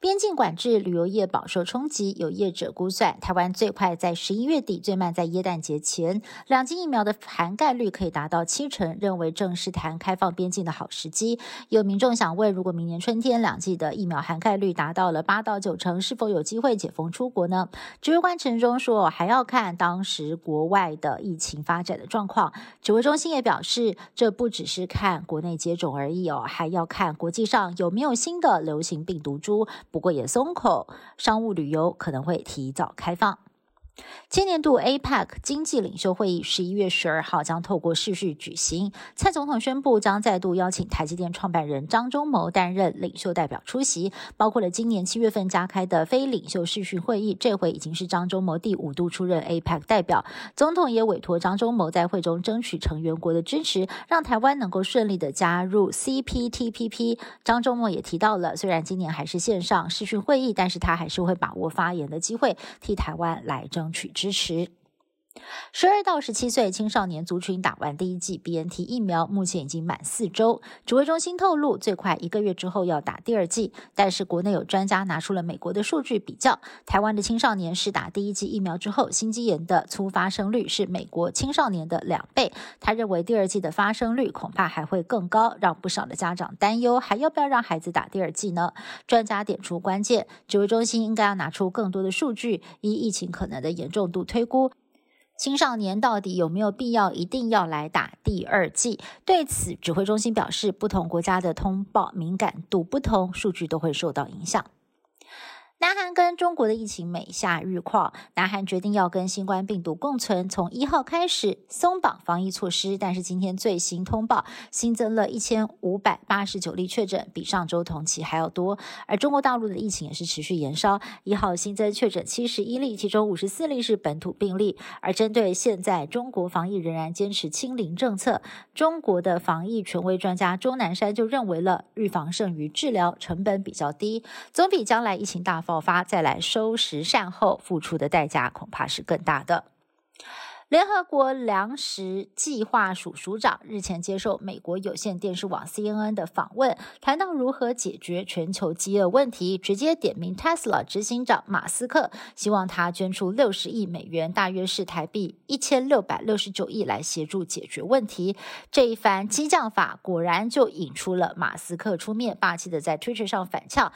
[0.00, 2.14] 边境管制，旅游业饱受冲击。
[2.18, 11.38] 有业者估算，台湾最快在十一月底，最慢在耶诞节前，两剂疫苗的涵盖率可以达到七成，认为正是谈开放边境的好时机。
[11.68, 17.68] 有民众想问，如果明年春天两剂的疫苗涵盖率达到了八到九成，是否有机会解封出国呢？
[18.00, 22.52] 指挥官陈忠说，还要看当时国外的疫情发展的状况。
[22.80, 29.51] 指挥中心也表示，这不只是看国内接种而已哦，还要看国际上有没有新的流行病毒株。
[29.90, 33.38] 不过也松口，商务旅游可能会提早开放。
[34.28, 38.90] 今年度 APEC 经济领袖会议十一月十二号将透过视讯举行。
[39.14, 50.24] 蔡总统宣布将再度邀请台积电创办人张忠谋担任领袖代表出席，包括了今年七月份加开的非领袖视讯会议，这回已经是张忠谋第五度出任 APEC 代表。
[50.56, 57.18] 总统也委托张忠谋在会中争取成员国的支持，让台湾能够顺利的加入 CPTPP。
[57.44, 63.81] 张忠谋也提到了，虽然今年还是线上视讯会议，但是他还是会把握发言的机会，替台湾来争。
[63.82, 64.68] 争取支持。
[65.72, 70.60] 十二到十七岁青少年族群打完第一剂 BNT 疫苗，目前已经满四周。
[70.84, 73.72] 指挥中心透露，最快一个月之后要打第二剂。
[73.94, 82.52] 但是国内有专家拿出了美国的数据比较，台湾的青少年是打第一剂疫苗之后，心肌炎的粗发生率是美国青少年的两倍。
[82.78, 88.74] 他认为第二剂的发生率恐怕还会更高，让不少的家长担忧，还要不要让孩子打第二剂呢？
[89.06, 94.70] 专家点出关键，指挥中心应该要拿出更多的数据，依疫情可能的严重度推估。
[95.42, 99.00] 青少年到底有没有必要一定要来打第二剂？
[99.24, 104.64] 对此，指挥中心表示，不同国家的通报敏感度不同，数据都会受到影响。
[105.82, 112.96] 南韩跟中国的疫情每下愈况，南韩决定要跟新冠病毒共存，从一号开始松绑防疫措施。
[112.96, 118.78] 但是今天最新通报新增了一千五百八十九例确诊，比上周同期还要多。
[119.08, 124.78] 而中国大陆的疫情也是持续延烧，一号新增确诊七十一例，其中五十四例是本土病例。
[125.00, 128.40] 而针对现在中国防疫仍然坚持清零政策，
[128.72, 134.22] 中国的防疫权威专家钟南山就认为了预防胜于治疗，成本比较低，
[134.52, 139.64] 总比将来疫情大爆发再来收拾善后，付出的代价恐怕是更大的。
[140.68, 158.36] 联合国粮食计划署署长日前接受美国有线电视网 CNN 的访问，谈到如何解决全球饥饿问题，直接点名 Tesla 执行长马斯克，希望他捐出六十亿美元，大约是台币一千六百六十九亿，来协助解决问题。
[158.70, 163.90] 这一番激将法果然就引出了马斯克出面，霸气的在 Twitter 上反呛。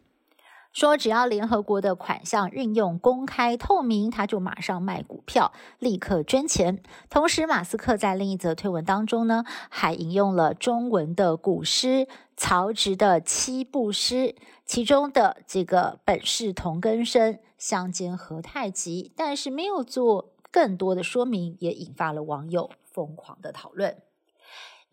[0.76, 6.82] 说只要联合国的款项运用公开透明，他就马上卖股票，立刻捐钱。
[7.08, 12.06] 同时，马斯克在另一则推文当中呢，还引用了中文的古诗
[12.36, 14.34] 曹植的七步诗，
[14.66, 23.96] 其中的这个“本是同根生，相煎何太急”，但是没有做更多的说明，也引发了网友疯狂的讨论。